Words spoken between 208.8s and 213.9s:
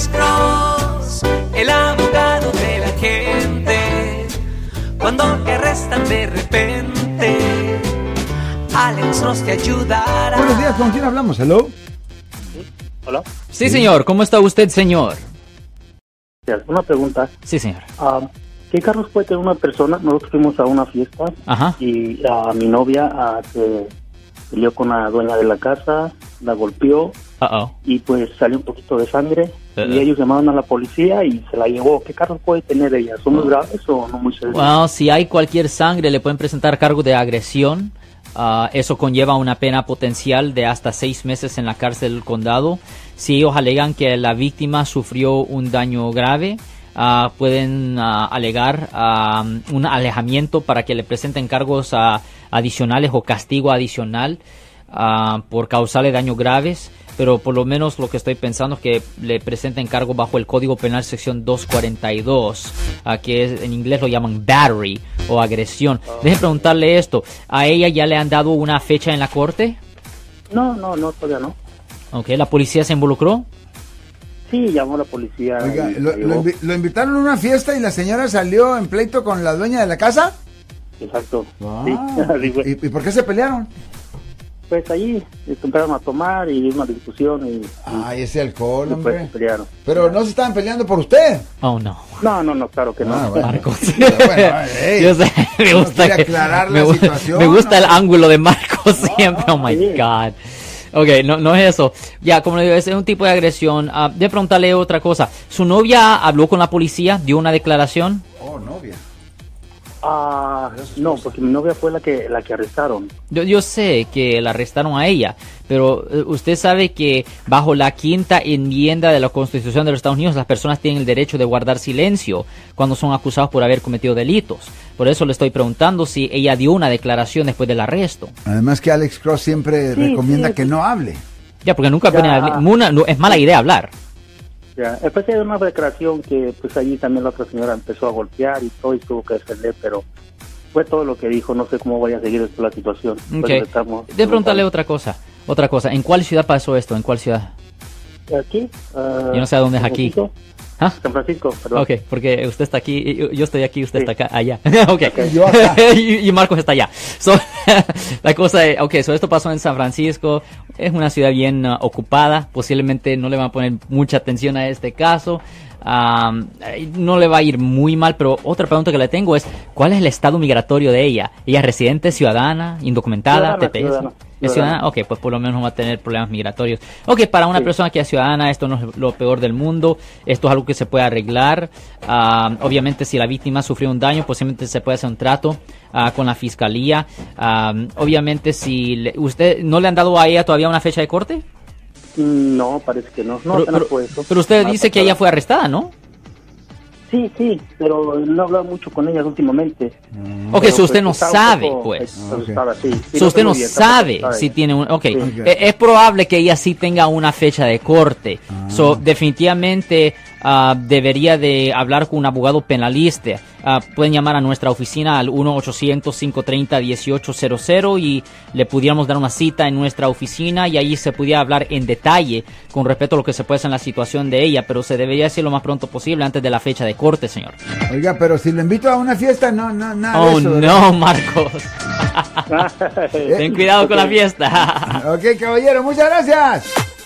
definitivamente ah, debería de hablar con un abogado penalista. Ah,